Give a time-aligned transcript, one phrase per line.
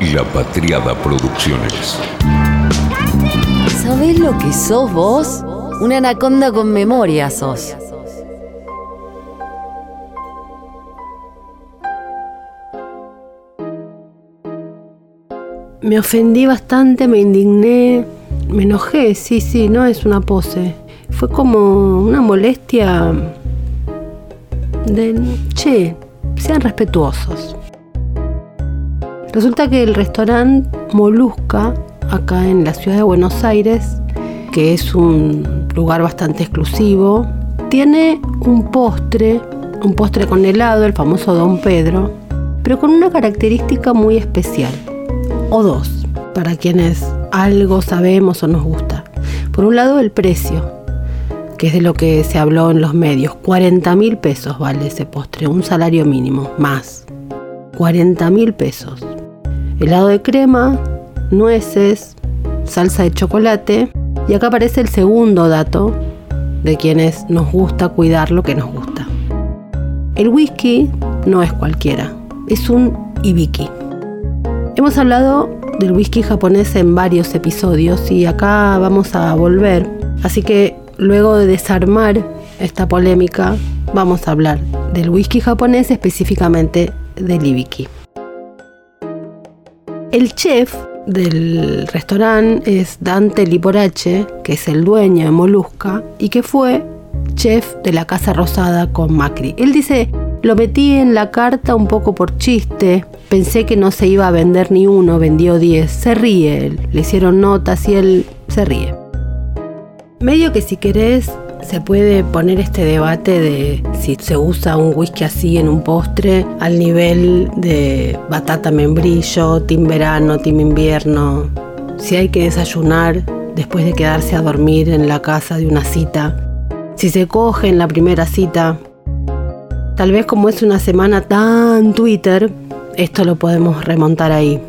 [0.00, 1.98] La Patriada Producciones.
[3.82, 5.44] ¿Sabés lo que sos vos?
[5.80, 7.74] Una anaconda con memoria sos.
[15.80, 18.04] Me ofendí bastante, me indigné,
[18.48, 20.76] me enojé, sí, sí, no es una pose.
[21.10, 23.12] Fue como una molestia
[24.86, 25.20] de,
[25.54, 25.96] che,
[26.36, 27.56] sean respetuosos.
[29.38, 31.72] Resulta que el restaurante Molusca,
[32.10, 34.02] acá en la ciudad de Buenos Aires,
[34.50, 37.24] que es un lugar bastante exclusivo,
[37.70, 39.40] tiene un postre,
[39.84, 42.12] un postre con helado, el famoso Don Pedro,
[42.64, 44.72] pero con una característica muy especial,
[45.50, 49.04] o dos, para quienes algo sabemos o nos gusta.
[49.52, 50.68] Por un lado, el precio,
[51.58, 53.36] que es de lo que se habló en los medios.
[53.36, 57.06] 40 mil pesos vale ese postre, un salario mínimo, más.
[57.76, 59.07] 40 mil pesos.
[59.80, 60.76] Helado de crema,
[61.30, 62.16] nueces,
[62.64, 63.92] salsa de chocolate.
[64.26, 65.94] Y acá aparece el segundo dato
[66.64, 69.06] de quienes nos gusta cuidar lo que nos gusta.
[70.16, 70.90] El whisky
[71.26, 72.12] no es cualquiera,
[72.48, 73.68] es un ibiki.
[74.74, 79.88] Hemos hablado del whisky japonés en varios episodios y acá vamos a volver.
[80.24, 82.20] Así que luego de desarmar
[82.58, 83.56] esta polémica,
[83.94, 84.58] vamos a hablar
[84.92, 87.86] del whisky japonés, específicamente del ibiki.
[90.10, 90.74] El chef
[91.06, 96.82] del restaurante es Dante Liporache, que es el dueño de Molusca y que fue
[97.34, 99.54] chef de la Casa Rosada con Macri.
[99.58, 100.08] Él dice,
[100.42, 104.30] lo metí en la carta un poco por chiste, pensé que no se iba a
[104.30, 105.90] vender ni uno, vendió 10.
[105.90, 108.94] Se ríe él, le hicieron notas y él se ríe.
[110.20, 111.30] Medio que si querés
[111.62, 116.46] se puede poner este debate de si se usa un whisky así en un postre
[116.60, 121.50] al nivel de batata membrillo, team verano, team invierno,
[121.98, 126.36] si hay que desayunar después de quedarse a dormir en la casa de una cita,
[126.96, 128.78] si se coge en la primera cita.
[129.96, 132.50] Tal vez como es una semana tan Twitter,
[132.96, 134.60] esto lo podemos remontar ahí.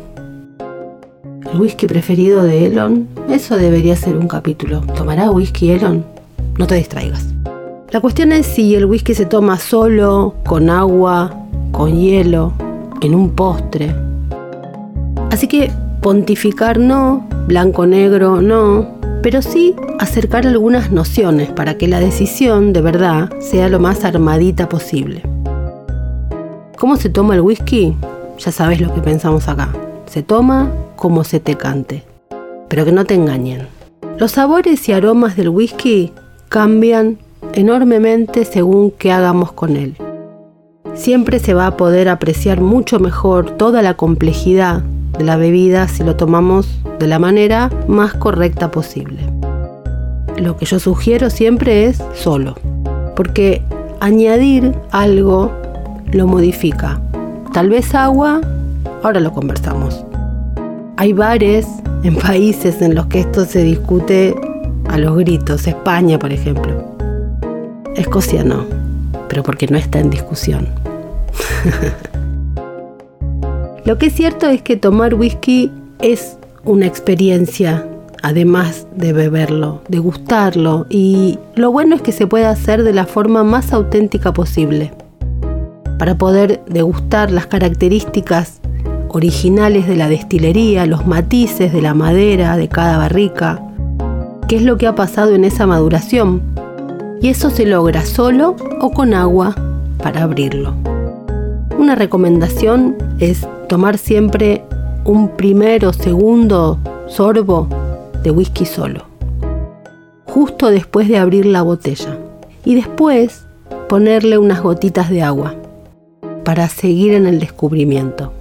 [1.52, 3.08] ¿El whisky preferido de Elon?
[3.28, 4.82] Eso debería ser un capítulo.
[4.96, 6.04] ¿Tomará whisky Elon?
[6.60, 7.24] No te distraigas.
[7.90, 11.34] La cuestión es si el whisky se toma solo, con agua,
[11.72, 12.52] con hielo,
[13.00, 13.96] en un postre.
[15.30, 15.72] Así que
[16.02, 18.88] pontificar no, blanco-negro no,
[19.22, 24.68] pero sí acercar algunas nociones para que la decisión de verdad sea lo más armadita
[24.68, 25.22] posible.
[26.76, 27.96] ¿Cómo se toma el whisky?
[28.38, 29.72] Ya sabes lo que pensamos acá.
[30.04, 32.02] Se toma como se te cante.
[32.68, 33.66] Pero que no te engañen.
[34.18, 36.12] Los sabores y aromas del whisky
[36.50, 37.16] cambian
[37.54, 39.96] enormemente según qué hagamos con él.
[40.94, 44.82] Siempre se va a poder apreciar mucho mejor toda la complejidad
[45.16, 49.20] de la bebida si lo tomamos de la manera más correcta posible.
[50.38, 52.56] Lo que yo sugiero siempre es solo,
[53.14, 53.62] porque
[54.00, 55.52] añadir algo
[56.10, 57.00] lo modifica.
[57.52, 58.40] Tal vez agua,
[59.04, 60.04] ahora lo conversamos.
[60.96, 61.68] Hay bares
[62.02, 64.34] en países en los que esto se discute
[64.90, 66.84] a los gritos, España por ejemplo.
[67.94, 68.64] Escocia no,
[69.28, 70.68] pero porque no está en discusión.
[73.84, 75.70] Lo que es cierto es que tomar whisky
[76.00, 77.86] es una experiencia,
[78.22, 83.06] además de beberlo, de gustarlo, y lo bueno es que se puede hacer de la
[83.06, 84.92] forma más auténtica posible,
[85.98, 88.60] para poder degustar las características
[89.08, 93.69] originales de la destilería, los matices de la madera de cada barrica,
[94.50, 96.42] qué es lo que ha pasado en esa maduración.
[97.22, 99.54] Y eso se logra solo o con agua
[100.02, 100.74] para abrirlo.
[101.78, 104.64] Una recomendación es tomar siempre
[105.04, 107.68] un primer o segundo sorbo
[108.24, 109.04] de whisky solo,
[110.24, 112.18] justo después de abrir la botella.
[112.64, 113.46] Y después
[113.88, 115.54] ponerle unas gotitas de agua
[116.42, 118.32] para seguir en el descubrimiento.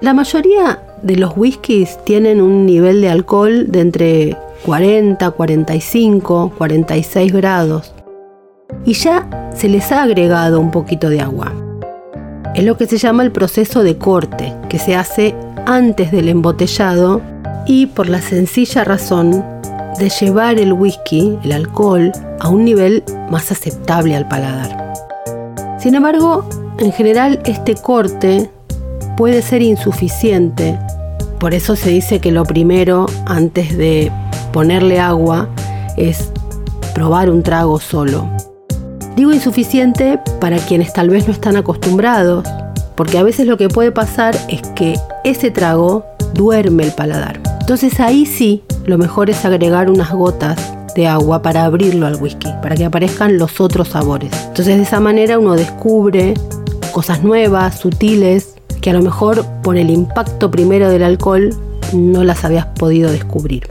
[0.00, 7.32] La mayoría de los whiskies tienen un nivel de alcohol de entre 40, 45, 46
[7.32, 7.92] grados
[8.84, 11.52] y ya se les ha agregado un poquito de agua.
[12.54, 15.34] Es lo que se llama el proceso de corte, que se hace
[15.66, 17.20] antes del embotellado
[17.66, 19.44] y por la sencilla razón
[19.98, 24.94] de llevar el whisky, el alcohol, a un nivel más aceptable al paladar.
[25.78, 28.50] Sin embargo, en general este corte
[29.16, 30.78] puede ser insuficiente
[31.42, 34.12] por eso se dice que lo primero, antes de
[34.52, 35.48] ponerle agua,
[35.96, 36.30] es
[36.94, 38.28] probar un trago solo.
[39.16, 42.46] Digo insuficiente para quienes tal vez no están acostumbrados
[42.94, 44.94] porque a veces lo que puede pasar es que
[45.24, 47.40] ese trago duerme el paladar.
[47.60, 52.50] Entonces ahí sí, lo mejor es agregar unas gotas de agua para abrirlo al whisky,
[52.62, 54.30] para que aparezcan los otros sabores.
[54.46, 56.34] Entonces de esa manera uno descubre
[56.92, 58.51] cosas nuevas, sutiles,
[58.82, 61.54] que a lo mejor por el impacto primero del alcohol
[61.94, 63.66] no las habías podido descubrir.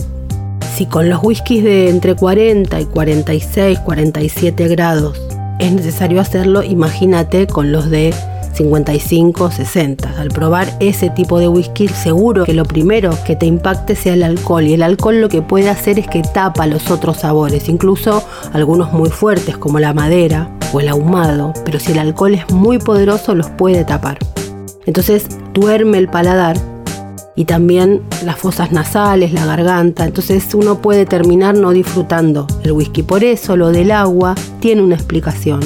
[0.73, 5.21] Si con los whiskies de entre 40 y 46, 47 grados
[5.59, 8.15] es necesario hacerlo, imagínate con los de
[8.53, 10.19] 55, 60.
[10.19, 14.23] Al probar ese tipo de whisky, seguro que lo primero que te impacte sea el
[14.23, 14.63] alcohol.
[14.63, 18.23] Y el alcohol lo que puede hacer es que tapa los otros sabores, incluso
[18.53, 21.53] algunos muy fuertes como la madera o el ahumado.
[21.65, 24.17] Pero si el alcohol es muy poderoso, los puede tapar.
[24.85, 26.57] Entonces duerme el paladar
[27.35, 30.05] y también las fosas nasales, la garganta.
[30.05, 33.03] Entonces uno puede terminar no disfrutando el whisky.
[33.03, 35.59] Por eso lo del agua tiene una explicación.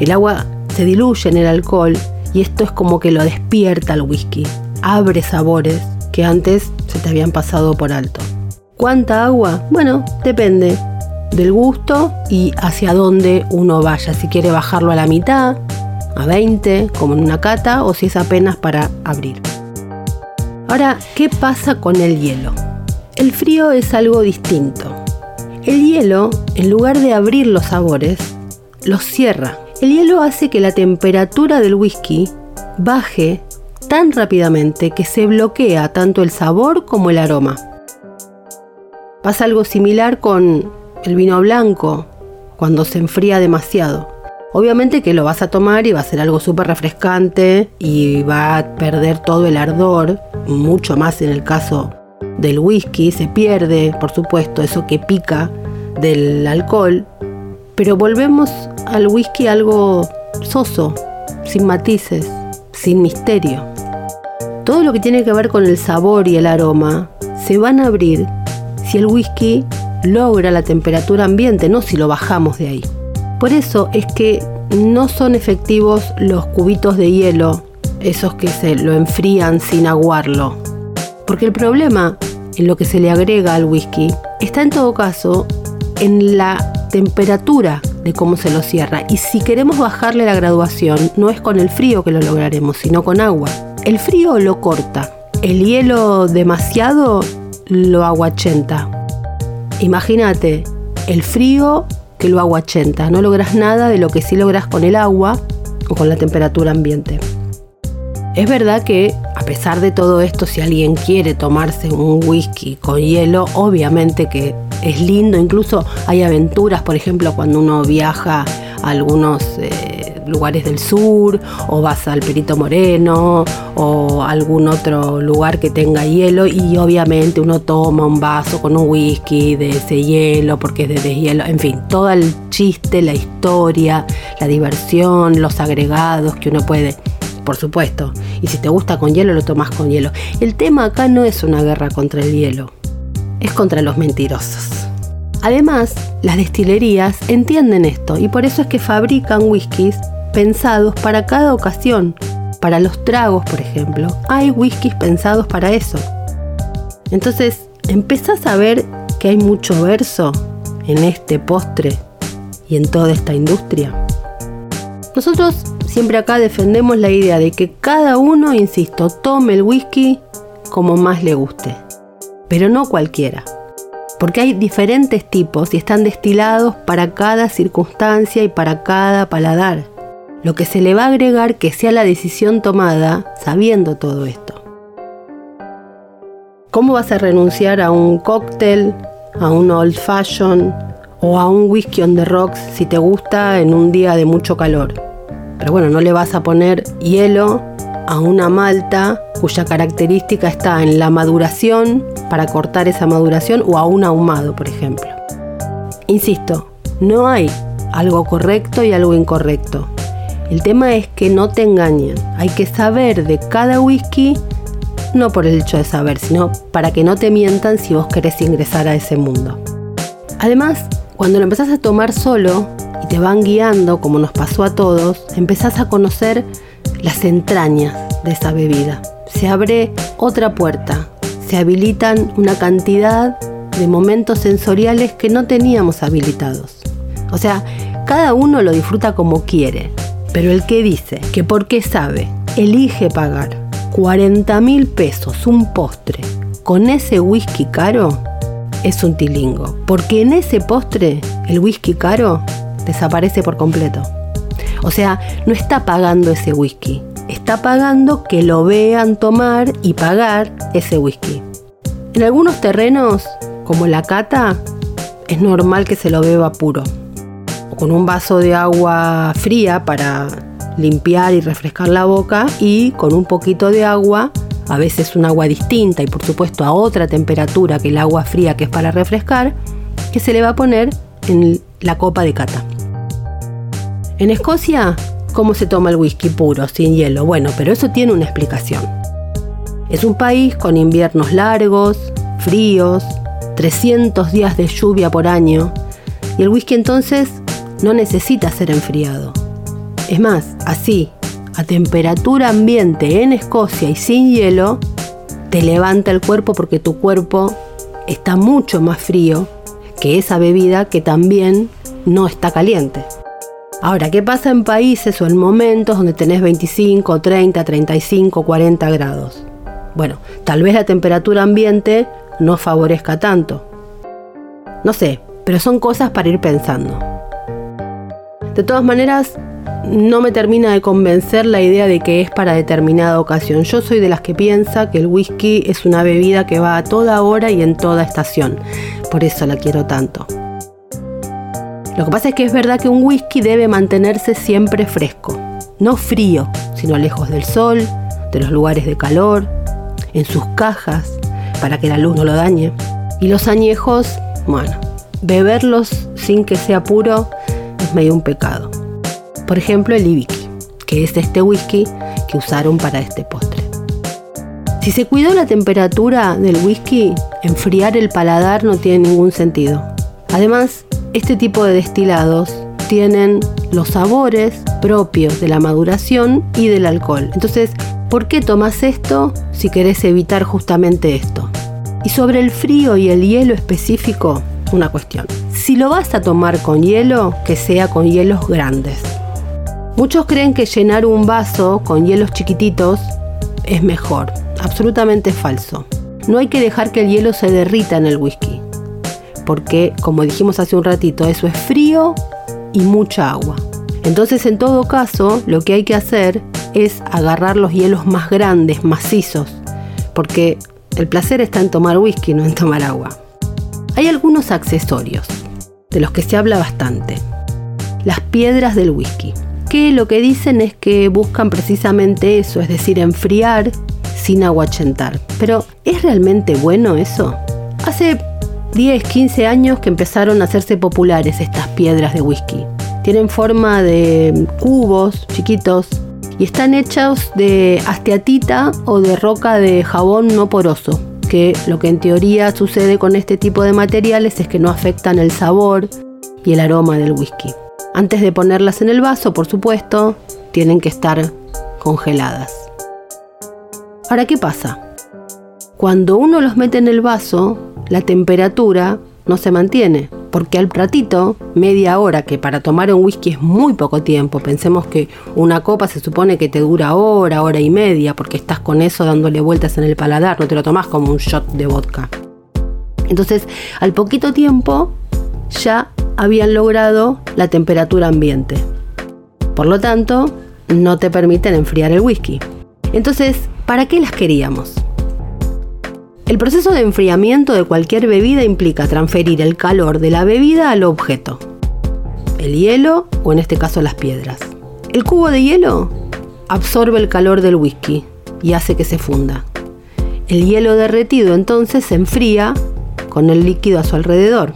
[0.00, 0.44] El agua
[0.74, 1.96] se diluye en el alcohol
[2.32, 4.46] y esto es como que lo despierta al whisky.
[4.82, 5.80] Abre sabores
[6.12, 8.20] que antes se te habían pasado por alto.
[8.76, 9.62] ¿Cuánta agua?
[9.70, 10.76] Bueno, depende
[11.30, 14.14] del gusto y hacia dónde uno vaya.
[14.14, 15.56] Si quiere bajarlo a la mitad,
[16.16, 19.40] a 20, como en una cata, o si es apenas para abrir.
[20.68, 22.52] Ahora, ¿qué pasa con el hielo?
[23.16, 24.94] El frío es algo distinto.
[25.62, 28.18] El hielo, en lugar de abrir los sabores,
[28.84, 29.58] los cierra.
[29.80, 32.28] El hielo hace que la temperatura del whisky
[32.78, 33.40] baje
[33.88, 37.56] tan rápidamente que se bloquea tanto el sabor como el aroma.
[39.22, 40.70] Pasa algo similar con
[41.04, 42.06] el vino blanco
[42.56, 44.13] cuando se enfría demasiado.
[44.56, 48.56] Obviamente que lo vas a tomar y va a ser algo súper refrescante y va
[48.56, 51.92] a perder todo el ardor, mucho más en el caso
[52.38, 55.50] del whisky, se pierde, por supuesto, eso que pica
[56.00, 57.04] del alcohol,
[57.74, 58.48] pero volvemos
[58.86, 60.08] al whisky algo
[60.42, 60.94] soso,
[61.44, 62.30] sin matices,
[62.70, 63.64] sin misterio.
[64.62, 67.10] Todo lo que tiene que ver con el sabor y el aroma
[67.44, 68.24] se van a abrir
[68.86, 69.64] si el whisky
[70.04, 72.84] logra la temperatura ambiente, no si lo bajamos de ahí.
[73.40, 74.42] Por eso es que
[74.76, 77.62] no son efectivos los cubitos de hielo,
[78.00, 80.56] esos que se lo enfrían sin aguarlo.
[81.26, 82.18] Porque el problema
[82.56, 84.08] en lo que se le agrega al whisky
[84.40, 85.46] está en todo caso
[86.00, 89.04] en la temperatura de cómo se lo cierra.
[89.08, 93.02] Y si queremos bajarle la graduación, no es con el frío que lo lograremos, sino
[93.02, 93.48] con agua.
[93.84, 97.20] El frío lo corta, el hielo demasiado
[97.66, 98.88] lo aguachenta.
[99.80, 100.64] Imagínate,
[101.08, 101.86] el frío
[102.24, 103.10] que lo aguachenta.
[103.10, 105.38] No logras nada de lo que sí logras con el agua
[105.90, 107.20] o con la temperatura ambiente.
[108.34, 112.98] Es verdad que, a pesar de todo esto, si alguien quiere tomarse un whisky con
[112.98, 115.36] hielo, obviamente que es lindo.
[115.36, 118.46] Incluso hay aventuras, por ejemplo, cuando uno viaja
[118.82, 123.44] a algunos eh, lugares del sur, o vas al Perito Moreno,
[123.74, 128.88] o algún otro lugar que tenga hielo, y obviamente uno toma un vaso con un
[128.88, 131.44] whisky de ese hielo, porque es de deshielo.
[131.44, 134.06] En fin, todo el chiste, la historia,
[134.40, 136.96] la diversión, los agregados que uno puede
[137.44, 138.12] por supuesto.
[138.42, 140.10] Y si te gusta con hielo, lo tomas con hielo.
[140.40, 142.72] El tema acá no es una guerra contra el hielo,
[143.40, 144.88] es contra los mentirosos.
[145.42, 149.96] Además, las destilerías entienden esto y por eso es que fabrican whiskies
[150.34, 152.14] pensados para cada ocasión.
[152.60, 155.98] Para los tragos, por ejemplo, hay whiskies pensados para eso.
[157.10, 158.84] Entonces, empezás a ver
[159.18, 160.32] que hay mucho verso
[160.86, 161.96] en este postre
[162.68, 163.94] y en toda esta industria.
[165.14, 165.54] Nosotros
[165.86, 170.18] siempre acá defendemos la idea de que cada uno, insisto, tome el whisky
[170.70, 171.76] como más le guste,
[172.48, 173.44] pero no cualquiera
[174.18, 179.93] porque hay diferentes tipos y están destilados para cada circunstancia y para cada paladar.
[180.44, 184.62] Lo que se le va a agregar que sea la decisión tomada sabiendo todo esto.
[186.70, 188.94] ¿Cómo vas a renunciar a un cóctel,
[189.40, 190.74] a un old fashion
[191.22, 194.54] o a un whisky on the rocks si te gusta en un día de mucho
[194.54, 194.92] calor?
[195.58, 197.62] Pero bueno, no le vas a poner hielo
[198.06, 203.86] a una malta cuya característica está en la maduración para cortar esa maduración o a
[203.86, 205.08] un ahumado, por ejemplo.
[206.06, 206.68] Insisto,
[207.00, 207.50] no hay
[207.94, 209.88] algo correcto y algo incorrecto.
[210.50, 212.16] El tema es que no te engañen.
[212.36, 214.36] Hay que saber de cada whisky,
[215.14, 218.40] no por el hecho de saber, sino para que no te mientan si vos querés
[218.40, 219.58] ingresar a ese mundo.
[220.38, 220.84] Además,
[221.16, 222.68] cuando lo empezás a tomar solo
[223.02, 226.44] y te van guiando, como nos pasó a todos, empezás a conocer
[227.02, 229.00] las entrañas de esa bebida.
[229.28, 231.08] Se abre otra puerta,
[231.48, 233.38] se habilitan una cantidad
[233.78, 236.82] de momentos sensoriales que no teníamos habilitados.
[237.32, 237.64] O sea,
[238.06, 239.90] cada uno lo disfruta como quiere,
[240.34, 246.20] pero el que dice que porque sabe elige pagar 40 mil pesos un postre
[246.64, 248.18] con ese whisky caro,
[248.82, 249.76] es un tilingo.
[249.86, 252.42] Porque en ese postre, el whisky caro
[252.86, 254.02] desaparece por completo.
[254.82, 260.50] O sea, no está pagando ese whisky, está pagando que lo vean tomar y pagar
[260.74, 261.42] ese whisky.
[262.14, 263.24] En algunos terrenos,
[263.64, 264.56] como la cata,
[265.28, 266.82] es normal que se lo beba puro,
[267.76, 270.28] con un vaso de agua fría para
[270.76, 274.32] limpiar y refrescar la boca y con un poquito de agua,
[274.68, 278.56] a veces un agua distinta y por supuesto a otra temperatura que el agua fría
[278.56, 279.54] que es para refrescar,
[280.12, 280.90] que se le va a poner
[281.28, 282.64] en la copa de cata.
[284.18, 284.96] En Escocia,
[285.32, 287.24] ¿cómo se toma el whisky puro, sin hielo?
[287.24, 288.82] Bueno, pero eso tiene una explicación.
[289.90, 293.04] Es un país con inviernos largos, fríos,
[293.56, 295.72] 300 días de lluvia por año,
[296.38, 297.28] y el whisky entonces
[297.84, 299.32] no necesita ser enfriado.
[300.08, 301.10] Es más, así,
[301.54, 304.78] a temperatura ambiente en Escocia y sin hielo,
[305.50, 307.54] te levanta el cuerpo porque tu cuerpo
[308.08, 309.46] está mucho más frío
[310.00, 311.68] que esa bebida que también
[312.06, 313.04] no está caliente.
[313.82, 319.44] Ahora, ¿qué pasa en países o en momentos donde tenés 25, 30, 35, 40 grados?
[319.94, 322.08] Bueno, tal vez la temperatura ambiente
[322.40, 323.64] no favorezca tanto.
[324.84, 327.13] No sé, pero son cosas para ir pensando.
[328.54, 329.36] De todas maneras,
[329.90, 333.64] no me termina de convencer la idea de que es para determinada ocasión.
[333.64, 336.84] Yo soy de las que piensa que el whisky es una bebida que va a
[336.84, 338.58] toda hora y en toda estación.
[339.10, 340.26] Por eso la quiero tanto.
[341.96, 345.38] Lo que pasa es que es verdad que un whisky debe mantenerse siempre fresco,
[345.78, 347.86] no frío, sino lejos del sol,
[348.32, 349.48] de los lugares de calor,
[350.12, 351.18] en sus cajas,
[351.60, 352.72] para que la luz no lo dañe.
[353.20, 354.72] Y los añejos, bueno,
[355.22, 357.30] beberlos sin que sea puro
[357.94, 358.70] es medio un pecado.
[359.46, 360.48] Por ejemplo, el Ibiki,
[360.86, 361.84] que es este whisky
[362.28, 363.62] que usaron para este postre.
[364.82, 369.82] Si se cuidó la temperatura del whisky, enfriar el paladar no tiene ningún sentido.
[370.32, 372.52] Además, este tipo de destilados
[372.88, 377.30] tienen los sabores propios de la maduración y del alcohol.
[377.32, 377.70] Entonces,
[378.10, 381.48] ¿por qué tomas esto si querés evitar justamente esto?
[382.04, 384.42] Y sobre el frío y el hielo específico,
[384.74, 385.26] una cuestión.
[385.52, 389.00] Si lo vas a tomar con hielo, que sea con hielos grandes.
[389.96, 393.00] Muchos creen que llenar un vaso con hielos chiquititos
[393.64, 394.32] es mejor.
[394.60, 395.86] Absolutamente falso.
[396.26, 398.60] No hay que dejar que el hielo se derrita en el whisky
[399.44, 402.14] porque, como dijimos hace un ratito, eso es frío
[402.72, 403.56] y mucha agua.
[404.02, 406.42] Entonces, en todo caso, lo que hay que hacer
[406.74, 409.54] es agarrar los hielos más grandes, macizos,
[410.14, 410.58] porque
[410.96, 413.08] el placer está en tomar whisky, no en tomar agua.
[413.96, 415.26] Hay algunos accesorios,
[415.90, 417.16] de los que se habla bastante.
[418.04, 419.32] Las piedras del whisky,
[419.70, 423.70] que lo que dicen es que buscan precisamente eso, es decir, enfriar
[424.16, 425.20] sin aguachentar.
[425.38, 427.36] Pero, ¿es realmente bueno eso?
[427.86, 428.18] Hace
[428.74, 432.64] 10, 15 años que empezaron a hacerse populares estas piedras de whisky.
[433.04, 435.86] Tienen forma de cubos chiquitos
[436.36, 441.88] y están hechos de asteatita o de roca de jabón no poroso, que lo que
[441.88, 445.88] en teoría sucede con este tipo de materiales es que no afectan el sabor
[446.44, 447.52] y el aroma del whisky.
[447.94, 450.16] Antes de ponerlas en el vaso, por supuesto,
[450.52, 451.30] tienen que estar
[451.78, 452.52] congeladas.
[454.10, 454.80] Ahora, ¿qué pasa?
[455.76, 461.36] Cuando uno los mete en el vaso, la temperatura no se mantiene, porque al ratito,
[461.54, 465.86] media hora, que para tomar un whisky es muy poco tiempo, pensemos que una copa
[465.86, 469.78] se supone que te dura hora, hora y media, porque estás con eso dándole vueltas
[469.78, 472.08] en el paladar, no te lo tomas como un shot de vodka.
[473.08, 473.46] Entonces,
[473.78, 474.90] al poquito tiempo,
[475.50, 478.56] ya habían logrado la temperatura ambiente.
[479.54, 480.34] Por lo tanto,
[480.66, 482.40] no te permiten enfriar el whisky.
[482.92, 483.36] Entonces,
[483.66, 484.74] ¿para qué las queríamos?
[486.26, 490.82] El proceso de enfriamiento de cualquier bebida implica transferir el calor de la bebida al
[490.82, 491.38] objeto,
[492.38, 494.38] el hielo o en este caso las piedras.
[494.94, 495.90] El cubo de hielo
[496.48, 498.04] absorbe el calor del whisky
[498.42, 499.44] y hace que se funda.
[500.26, 502.54] El hielo derretido entonces se enfría
[503.10, 504.54] con el líquido a su alrededor.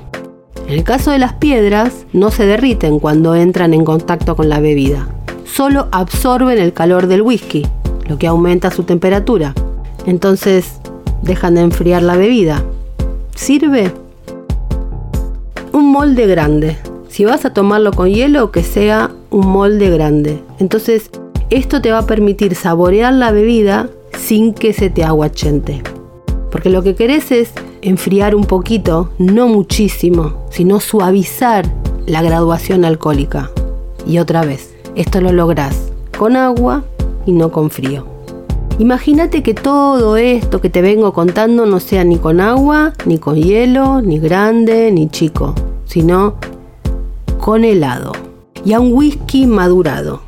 [0.67, 4.61] En el caso de las piedras, no se derriten cuando entran en contacto con la
[4.61, 5.09] bebida,
[5.45, 7.67] solo absorben el calor del whisky,
[8.09, 9.53] lo que aumenta su temperatura.
[10.07, 10.81] Entonces,
[11.23, 12.63] dejan de enfriar la bebida.
[13.35, 13.93] ¿Sirve?
[15.73, 16.77] Un molde grande.
[17.09, 20.41] Si vas a tomarlo con hielo, que sea un molde grande.
[20.59, 21.11] Entonces,
[21.51, 25.83] esto te va a permitir saborear la bebida sin que se te aguachente.
[26.51, 31.67] Porque lo que querés es enfriar un poquito, no muchísimo, sino suavizar
[32.07, 33.51] la graduación alcohólica.
[34.07, 36.85] Y otra vez, esto lo lográs con agua
[37.27, 38.18] y no con frío.
[38.79, 43.35] Imagínate que todo esto que te vengo contando no sea ni con agua, ni con
[43.35, 46.37] hielo, ni grande, ni chico, sino
[47.41, 48.13] con helado.
[48.65, 50.21] Y a un whisky madurado.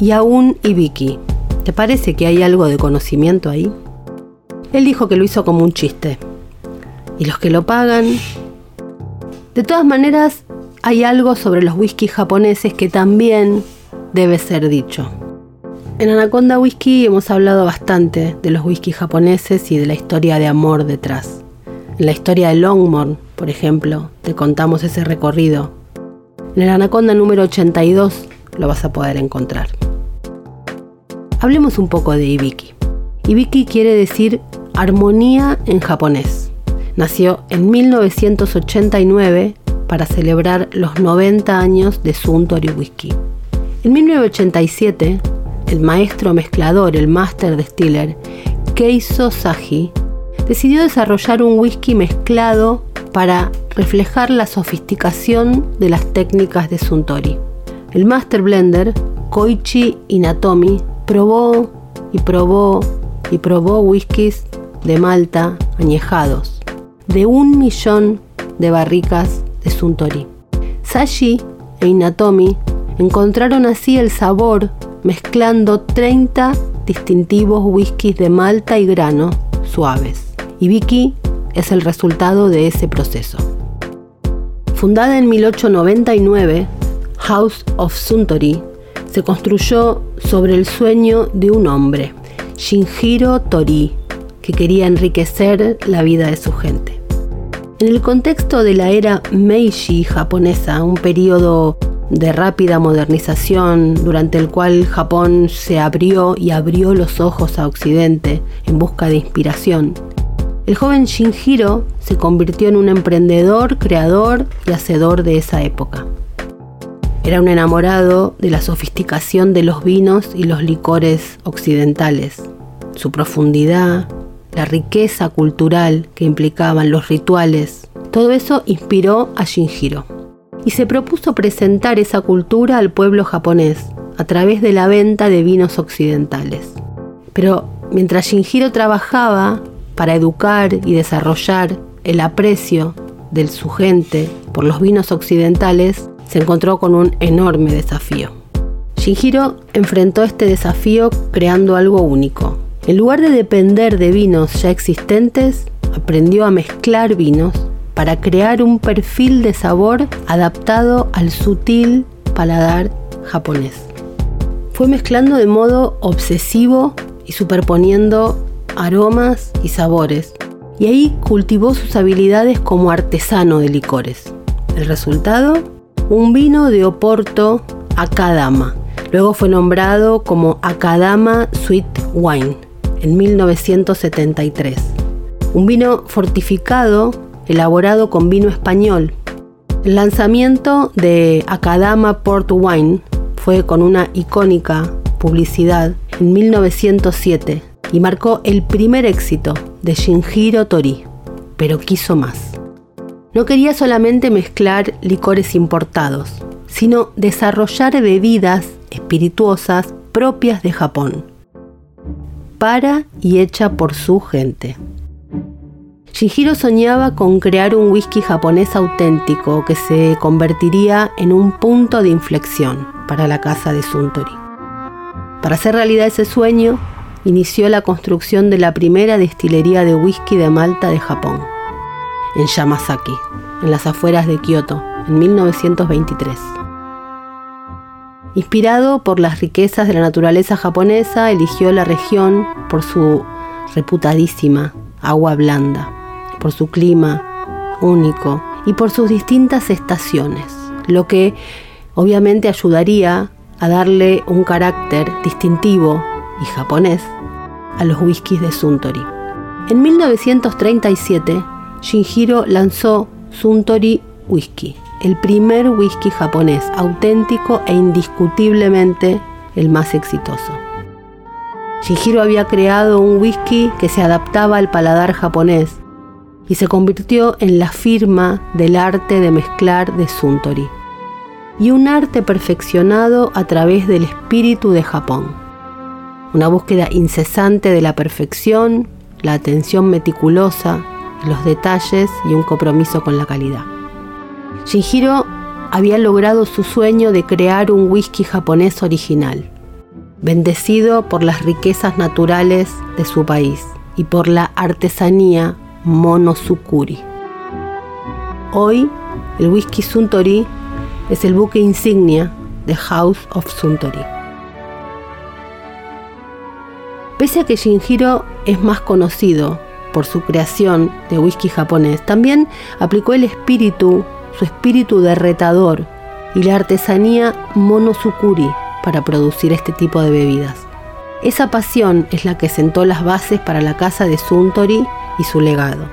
[0.00, 1.20] Y a un ibiki.
[1.62, 3.70] ¿Te parece que hay algo de conocimiento ahí?
[4.72, 6.18] Él dijo que lo hizo como un chiste.
[7.20, 8.18] Y los que lo pagan...
[9.54, 10.42] De todas maneras,
[10.82, 13.62] hay algo sobre los whiskies japoneses que también
[14.12, 15.08] debe ser dicho.
[15.98, 20.46] En Anaconda Whisky hemos hablado bastante de los whiskies japoneses y de la historia de
[20.46, 21.42] amor detrás.
[21.98, 25.70] En la historia de Longmorn, por ejemplo, te contamos ese recorrido.
[26.54, 28.26] En el Anaconda número 82
[28.58, 29.68] lo vas a poder encontrar.
[31.40, 32.74] Hablemos un poco de Ibiki.
[33.26, 34.42] Ibiki quiere decir
[34.74, 36.50] armonía en japonés.
[36.96, 39.54] Nació en 1989
[39.88, 43.14] para celebrar los 90 años de Suntory Whisky.
[43.82, 45.20] En 1987,
[45.66, 48.16] el maestro mezclador, el master distiller,
[48.74, 49.92] Keiso Saji,
[50.46, 52.82] decidió desarrollar un whisky mezclado
[53.12, 57.38] para reflejar la sofisticación de las técnicas de Suntory.
[57.92, 58.92] El master blender,
[59.30, 61.70] Koichi Inatomi, probó
[62.12, 62.80] y probó
[63.30, 64.44] y probó whiskies
[64.84, 66.60] de Malta añejados,
[67.08, 68.20] de un millón
[68.58, 70.26] de barricas de Suntory.
[70.82, 71.40] Sashi
[71.80, 72.56] e Inatomi
[72.98, 74.70] encontraron así el sabor
[75.06, 76.52] mezclando 30
[76.84, 79.30] distintivos whiskies de malta y grano
[79.64, 80.34] suaves.
[80.58, 81.14] Y Vicky
[81.54, 83.38] es el resultado de ese proceso.
[84.74, 86.66] Fundada en 1899,
[87.18, 88.60] House of Suntory
[89.08, 92.12] se construyó sobre el sueño de un hombre,
[92.56, 93.94] Shinjiro Tori,
[94.42, 97.00] que quería enriquecer la vida de su gente.
[97.78, 101.78] En el contexto de la era Meiji japonesa, un periodo
[102.10, 108.42] de rápida modernización durante el cual Japón se abrió y abrió los ojos a Occidente
[108.66, 109.94] en busca de inspiración.
[110.66, 116.06] El joven Shinjiro se convirtió en un emprendedor, creador y hacedor de esa época.
[117.24, 122.42] Era un enamorado de la sofisticación de los vinos y los licores occidentales,
[122.94, 124.08] su profundidad,
[124.52, 127.88] la riqueza cultural que implicaban los rituales.
[128.10, 130.04] Todo eso inspiró a Shinjiro
[130.66, 133.86] y se propuso presentar esa cultura al pueblo japonés
[134.18, 136.72] a través de la venta de vinos occidentales.
[137.32, 139.62] Pero mientras Shinjiro trabajaba
[139.94, 142.94] para educar y desarrollar el aprecio
[143.30, 148.30] de su gente por los vinos occidentales, se encontró con un enorme desafío.
[148.96, 152.58] Shinjiro enfrentó este desafío creando algo único.
[152.88, 157.54] En lugar de depender de vinos ya existentes, aprendió a mezclar vinos
[157.96, 162.04] para crear un perfil de sabor adaptado al sutil
[162.34, 162.90] paladar
[163.24, 163.86] japonés.
[164.74, 166.92] Fue mezclando de modo obsesivo
[167.24, 170.34] y superponiendo aromas y sabores,
[170.78, 174.34] y ahí cultivó sus habilidades como artesano de licores.
[174.76, 175.54] El resultado,
[176.10, 177.62] un vino de Oporto
[177.96, 178.74] Akadama.
[179.10, 182.58] Luego fue nombrado como Akadama Sweet Wine
[183.00, 184.76] en 1973.
[185.54, 187.12] Un vino fortificado
[187.46, 189.12] elaborado con vino español.
[189.84, 193.00] El lanzamiento de Akadama Port Wine
[193.36, 201.04] fue con una icónica publicidad en 1907 y marcó el primer éxito de Shinjiro Tori,
[201.56, 202.52] pero quiso más.
[203.32, 206.30] No quería solamente mezclar licores importados,
[206.66, 211.24] sino desarrollar bebidas espirituosas propias de Japón,
[212.58, 214.76] para y hecha por su gente.
[216.16, 222.08] Shinjiro soñaba con crear un whisky japonés auténtico que se convertiría en un punto de
[222.08, 224.32] inflexión para la casa de Suntory.
[225.42, 226.78] Para hacer realidad ese sueño,
[227.26, 231.38] inició la construcción de la primera destilería de whisky de Malta de Japón,
[232.34, 233.12] en Yamazaki,
[233.62, 236.34] en las afueras de Kioto, en 1923.
[238.34, 243.22] Inspirado por las riquezas de la naturaleza japonesa, eligió la región por su
[243.74, 245.92] reputadísima agua blanda
[246.40, 247.22] por su clima
[247.80, 250.44] único y por sus distintas estaciones,
[250.86, 251.34] lo que
[251.94, 256.02] obviamente ayudaría a darle un carácter distintivo
[256.42, 257.02] y japonés
[257.78, 259.02] a los whiskies de Suntory.
[259.70, 261.42] En 1937,
[261.80, 269.20] Shinjiro lanzó Suntory Whisky, el primer whisky japonés auténtico e indiscutiblemente
[269.54, 270.52] el más exitoso.
[271.82, 275.76] Shinjiro había creado un whisky que se adaptaba al paladar japonés
[276.48, 280.68] y se convirtió en la firma del arte de mezclar de Suntory,
[281.58, 285.46] y un arte perfeccionado a través del espíritu de Japón.
[286.34, 288.88] una búsqueda incesante de la perfección,
[289.22, 290.84] la atención meticulosa,
[291.26, 293.64] los detalles y un compromiso con la calidad.
[294.66, 295.24] Shinjiro
[295.70, 299.50] había logrado su sueño de crear un whisky japonés original,
[300.20, 303.64] bendecido por las riquezas naturales de su país
[303.96, 305.56] y por la artesanía
[305.86, 306.98] monosukuri.
[308.52, 308.90] Hoy,
[309.38, 310.44] el whisky Suntory
[311.08, 312.32] es el buque insignia
[312.66, 314.04] de House of Suntory.
[317.18, 319.60] Pese a que Shinjiro es más conocido
[319.92, 322.48] por su creación de whisky japonés, también
[322.80, 324.04] aplicó el espíritu,
[324.36, 325.86] su espíritu derretador
[326.34, 328.50] y la artesanía monosukuri
[328.82, 330.66] para producir este tipo de bebidas.
[331.22, 334.84] Esa pasión es la que sentó las bases para la casa de Suntory
[335.18, 335.86] y su legado.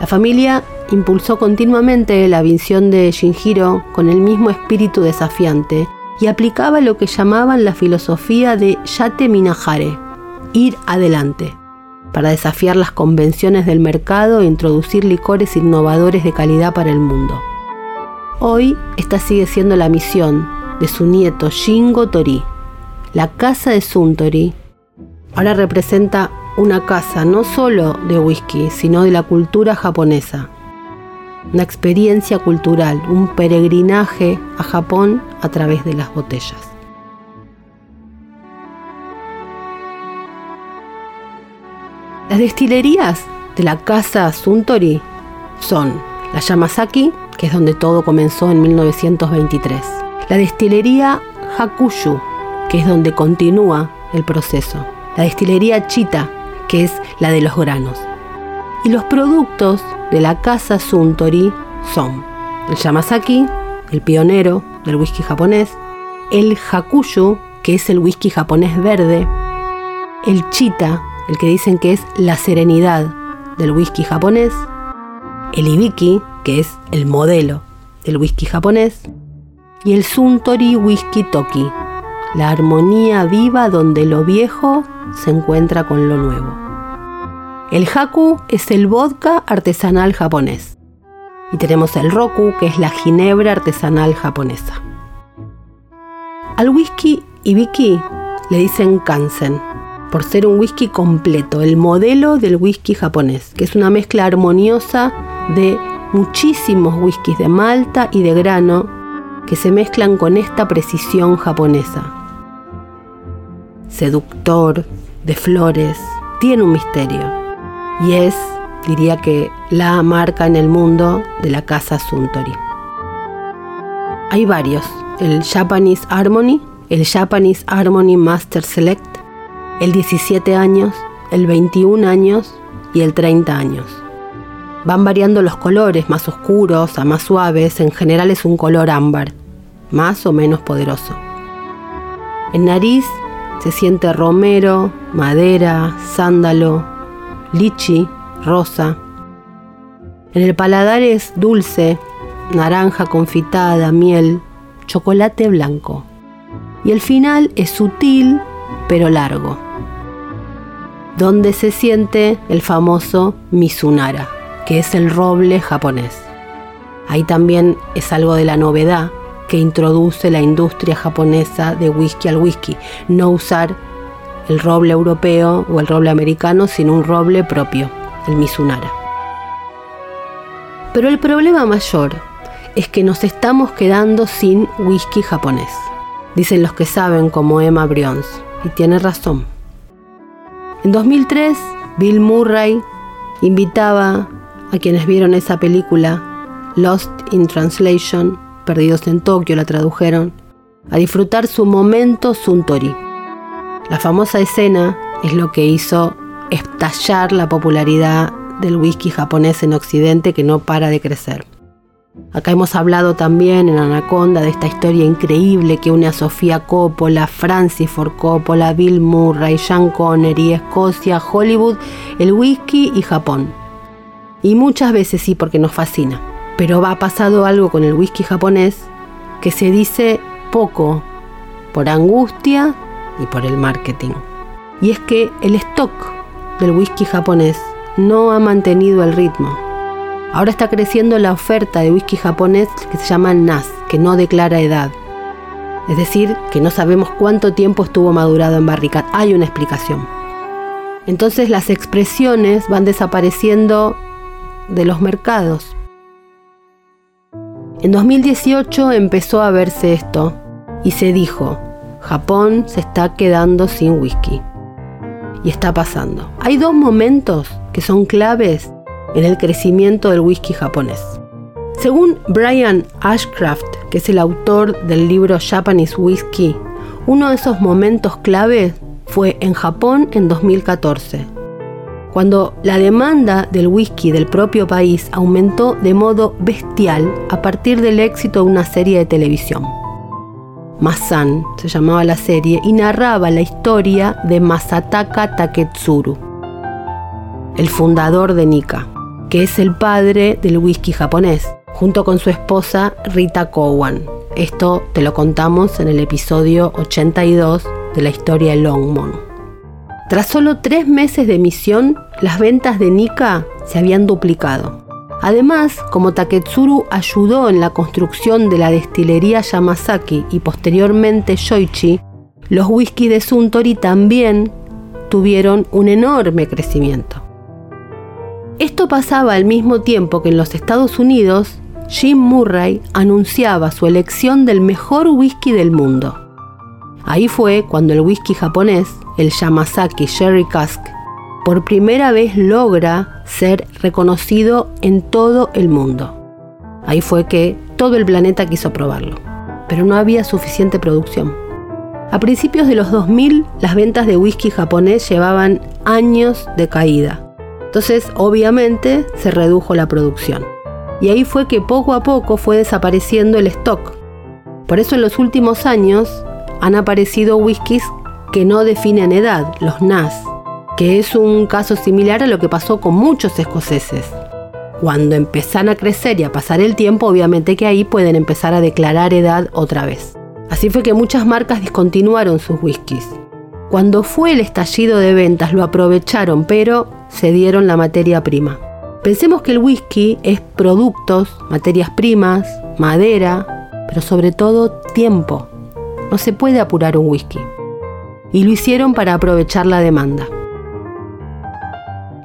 [0.00, 5.88] La familia impulsó continuamente la visión de Shinjiro con el mismo espíritu desafiante
[6.20, 9.98] y aplicaba lo que llamaban la filosofía de Yate Minahare,
[10.52, 11.54] ir adelante,
[12.12, 17.40] para desafiar las convenciones del mercado e introducir licores innovadores de calidad para el mundo.
[18.40, 20.48] Hoy esta sigue siendo la misión
[20.80, 22.42] de su nieto Shingo Tori.
[23.14, 24.52] La casa de Suntory
[25.34, 30.48] ahora representa una casa no solo de whisky, sino de la cultura japonesa.
[31.52, 36.72] Una experiencia cultural, un peregrinaje a Japón a través de las botellas.
[42.28, 43.24] Las destilerías
[43.56, 45.00] de la casa Suntory
[45.60, 46.00] son
[46.32, 49.80] la Yamazaki, que es donde todo comenzó en 1923,
[50.28, 51.20] la destilería
[51.58, 52.20] Hakushu,
[52.70, 54.86] que es donde continúa el proceso,
[55.16, 56.30] la destilería Chita,
[56.68, 57.98] que es la de los granos.
[58.84, 61.52] Y los productos de la casa Suntory
[61.94, 62.24] son
[62.68, 63.46] el Yamazaki,
[63.90, 65.70] el pionero del whisky japonés,
[66.30, 69.26] el Hakushu, que es el whisky japonés verde,
[70.26, 73.14] el Chita, el que dicen que es la serenidad
[73.58, 74.52] del whisky japonés,
[75.52, 77.62] el Ibiki, que es el modelo
[78.04, 79.02] del whisky japonés,
[79.84, 81.66] y el Suntory Whisky Toki,
[82.34, 86.56] la armonía viva donde lo viejo se encuentra con lo nuevo.
[87.70, 90.78] El Haku es el vodka artesanal japonés.
[91.52, 94.80] Y tenemos el Roku, que es la ginebra artesanal japonesa.
[96.56, 98.00] Al whisky Ibiki
[98.50, 99.60] le dicen Kansen,
[100.10, 105.12] por ser un whisky completo, el modelo del whisky japonés, que es una mezcla armoniosa
[105.54, 105.78] de
[106.12, 108.86] muchísimos whiskies de malta y de grano
[109.46, 112.21] que se mezclan con esta precisión japonesa.
[113.92, 114.86] Seductor,
[115.24, 115.98] de flores,
[116.40, 117.30] tiene un misterio
[118.00, 118.34] y es,
[118.88, 122.52] diría que, la marca en el mundo de la casa Suntory.
[124.30, 124.84] Hay varios,
[125.20, 129.04] el Japanese Harmony, el Japanese Harmony Master Select,
[129.80, 130.94] el 17 años,
[131.30, 132.54] el 21 años
[132.94, 133.86] y el 30 años.
[134.84, 139.32] Van variando los colores, más oscuros a más suaves, en general es un color ámbar,
[139.90, 141.14] más o menos poderoso.
[142.54, 143.04] En nariz
[143.62, 146.84] se siente romero, madera, sándalo,
[147.52, 148.08] lichi,
[148.44, 148.96] rosa.
[150.34, 151.96] En el paladar es dulce,
[152.52, 154.40] naranja confitada, miel,
[154.86, 156.04] chocolate blanco.
[156.84, 158.40] Y el final es sutil
[158.88, 159.56] pero largo,
[161.16, 164.28] donde se siente el famoso Mizunara,
[164.66, 166.20] que es el roble japonés.
[167.08, 169.12] Ahí también es algo de la novedad
[169.52, 172.74] que introduce la industria japonesa de whisky al whisky,
[173.08, 173.76] no usar
[174.48, 177.90] el roble europeo o el roble americano, sino un roble propio,
[178.28, 178.90] el Mizunara.
[180.94, 182.14] Pero el problema mayor
[182.76, 185.68] es que nos estamos quedando sin whisky japonés,
[186.34, 188.24] dicen los que saben como Emma Bryons,
[188.64, 189.44] y tiene razón.
[190.82, 191.58] En 2003,
[191.98, 192.80] Bill Murray
[193.42, 194.30] invitaba
[194.72, 200.32] a quienes vieron esa película, Lost in Translation, Perdidos en Tokio la tradujeron,
[200.90, 202.94] a disfrutar su momento Suntory.
[203.90, 206.14] La famosa escena es lo que hizo
[206.50, 211.44] estallar la popularidad del whisky japonés en Occidente que no para de crecer.
[212.32, 217.26] Acá hemos hablado también en Anaconda de esta historia increíble que une a Sofía Coppola,
[217.26, 221.76] Francis Ford Coppola, Bill Murray, Sean Connery, Escocia, Hollywood,
[222.18, 223.52] el whisky y Japón.
[224.42, 226.31] Y muchas veces sí porque nos fascina.
[226.62, 228.84] Pero ha pasado algo con el whisky japonés
[229.40, 230.20] que se dice
[230.52, 231.02] poco
[231.72, 232.72] por angustia
[233.18, 234.12] y por el marketing.
[234.80, 235.90] Y es que el stock
[236.60, 237.60] del whisky japonés
[237.96, 239.58] no ha mantenido el ritmo.
[240.32, 244.60] Ahora está creciendo la oferta de whisky japonés que se llama NAS, que no declara
[244.60, 244.92] edad.
[245.88, 249.04] Es decir, que no sabemos cuánto tiempo estuvo madurado en barrica.
[249.12, 250.06] Hay una explicación.
[251.08, 253.96] Entonces las expresiones van desapareciendo
[254.68, 255.74] de los mercados.
[257.82, 260.32] En 2018 empezó a verse esto
[260.84, 261.58] y se dijo,
[261.98, 264.40] Japón se está quedando sin whisky.
[265.42, 266.30] Y está pasando.
[266.38, 268.72] Hay dos momentos que son claves
[269.16, 271.02] en el crecimiento del whisky japonés.
[271.76, 276.54] Según Brian Ashcraft, que es el autor del libro Japanese Whisky,
[277.08, 278.74] uno de esos momentos clave
[279.06, 281.26] fue en Japón en 2014,
[282.12, 288.00] cuando la demanda del whisky del propio país aumentó de modo bestial a partir del
[288.00, 289.64] éxito de una serie de televisión.
[290.80, 296.18] Masan se llamaba la serie y narraba la historia de Masataka Taketsuru,
[297.56, 298.88] el fundador de Nika,
[299.30, 304.02] que es el padre del whisky japonés junto con su esposa Rita Cowan.
[304.36, 309.31] Esto te lo contamos en el episodio 82 de la historia de Longmont.
[310.08, 314.82] Tras solo tres meses de emisión, las ventas de Nika se habían duplicado.
[315.22, 322.00] Además, como Taketsuru ayudó en la construcción de la destilería Yamazaki y posteriormente Shoichi,
[322.48, 324.50] los whisky de Suntory también
[325.08, 327.22] tuvieron un enorme crecimiento.
[328.58, 334.44] Esto pasaba al mismo tiempo que en los Estados Unidos Jim Murray anunciaba su elección
[334.44, 336.21] del mejor whisky del mundo.
[337.04, 338.88] Ahí fue cuando el whisky japonés,
[339.18, 340.80] el Yamazaki Sherry Cask,
[341.44, 346.16] por primera vez logra ser reconocido en todo el mundo.
[346.86, 349.16] Ahí fue que todo el planeta quiso probarlo,
[349.68, 351.34] pero no había suficiente producción.
[352.10, 357.26] A principios de los 2000, las ventas de whisky japonés llevaban años de caída.
[357.64, 360.44] Entonces, obviamente, se redujo la producción
[361.02, 363.94] y ahí fue que poco a poco fue desapareciendo el stock.
[364.68, 366.24] Por eso en los últimos años
[366.62, 367.82] han aparecido whiskies
[368.32, 370.14] que no definen edad, los NAS,
[370.76, 374.06] que es un caso similar a lo que pasó con muchos escoceses.
[374.80, 378.60] Cuando empiezan a crecer y a pasar el tiempo, obviamente que ahí pueden empezar a
[378.60, 380.14] declarar edad otra vez.
[380.50, 383.08] Así fue que muchas marcas discontinuaron sus whiskies.
[383.68, 388.60] Cuando fue el estallido de ventas lo aprovecharon, pero se dieron la materia prima.
[389.02, 392.46] Pensemos que el whisky es productos, materias primas,
[392.78, 395.48] madera, pero sobre todo tiempo.
[396.12, 397.40] No se puede apurar un whisky.
[398.30, 400.28] Y lo hicieron para aprovechar la demanda.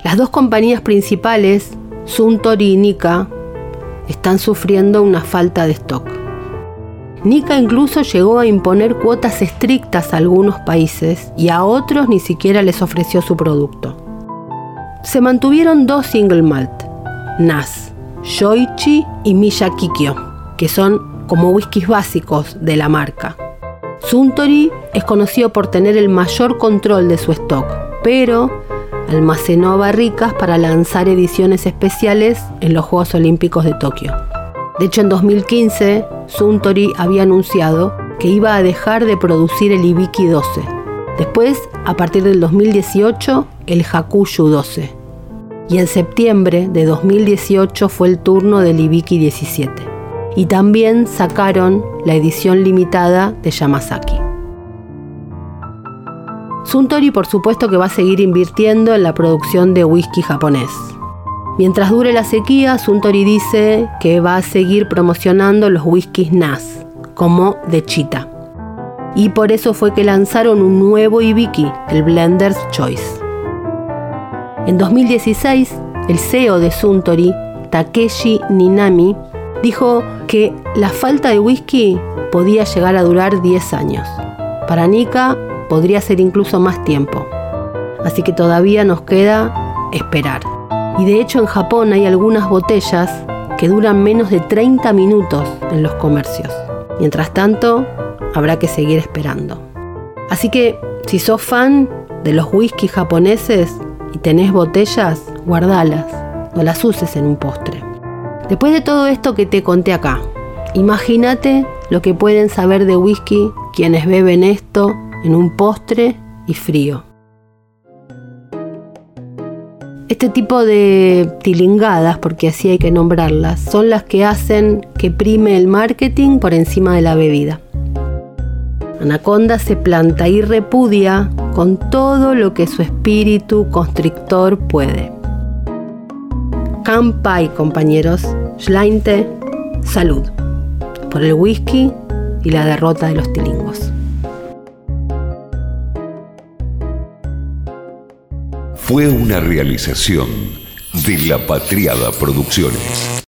[0.03, 1.71] Las dos compañías principales,
[2.05, 3.27] Suntory y Nika,
[4.07, 6.07] están sufriendo una falta de stock.
[7.23, 12.61] Nika incluso llegó a imponer cuotas estrictas a algunos países y a otros ni siquiera
[12.61, 13.97] les ofreció su producto
[15.07, 16.83] se mantuvieron dos single malt,
[17.39, 20.15] Nas, Shoichi y Miyakikyo,
[20.57, 23.37] que son como whiskies básicos de la marca.
[24.09, 27.65] Suntory es conocido por tener el mayor control de su stock,
[28.03, 28.49] pero
[29.09, 34.13] almacenó barricas para lanzar ediciones especiales en los Juegos Olímpicos de Tokio.
[34.79, 40.27] De hecho, en 2015, Suntory había anunciado que iba a dejar de producir el Ibiki
[40.27, 40.61] 12.
[41.17, 44.95] Después, a partir del 2018, el Hakushu 12
[45.69, 49.96] y en septiembre de 2018 fue el turno del Ibiki 17.
[50.37, 54.15] Y también sacaron la edición limitada de Yamazaki.
[56.63, 60.69] Suntory por supuesto que va a seguir invirtiendo en la producción de whisky japonés.
[61.57, 67.57] Mientras dure la sequía, Suntory dice que va a seguir promocionando los whiskies NAS, como
[67.67, 68.29] de Chita.
[69.15, 73.19] Y por eso fue que lanzaron un nuevo Ibiki, el Blender's Choice.
[74.67, 75.73] En 2016,
[76.09, 77.33] el CEO de Suntory,
[77.71, 79.15] Takeshi Ninami,
[79.63, 81.99] dijo que la falta de whisky
[82.31, 84.07] podía llegar a durar 10 años.
[84.67, 85.37] Para Nika
[85.69, 87.25] podría ser incluso más tiempo.
[88.03, 89.53] Así que todavía nos queda
[89.91, 90.41] esperar.
[90.99, 93.11] Y de hecho en Japón hay algunas botellas
[93.57, 96.53] que duran menos de 30 minutos en los comercios.
[96.99, 97.85] Mientras tanto,
[98.33, 99.59] habrá que seguir esperando.
[100.29, 101.89] Así que si sos fan
[102.23, 103.73] de los whisky japoneses,
[104.13, 106.05] y tenés botellas, guardalas,
[106.55, 107.86] no las uses en un postre.
[108.49, 110.21] Después de todo esto que te conté acá,
[110.73, 116.15] imagínate lo que pueden saber de whisky quienes beben esto en un postre
[116.47, 117.03] y frío.
[120.07, 125.57] Este tipo de tilingadas, porque así hay que nombrarlas, son las que hacen que prime
[125.57, 127.59] el marketing por encima de la bebida.
[129.01, 135.16] Anaconda se planta y repudia con todo lo que su espíritu constrictor puede.
[136.87, 138.21] Kampai, compañeros,
[138.57, 139.27] Schleinte,
[139.83, 140.23] salud,
[141.11, 141.91] por el whisky
[142.45, 143.91] y la derrota de los tilingos.
[148.77, 150.29] Fue una realización
[151.05, 153.09] de La Patriada Producciones.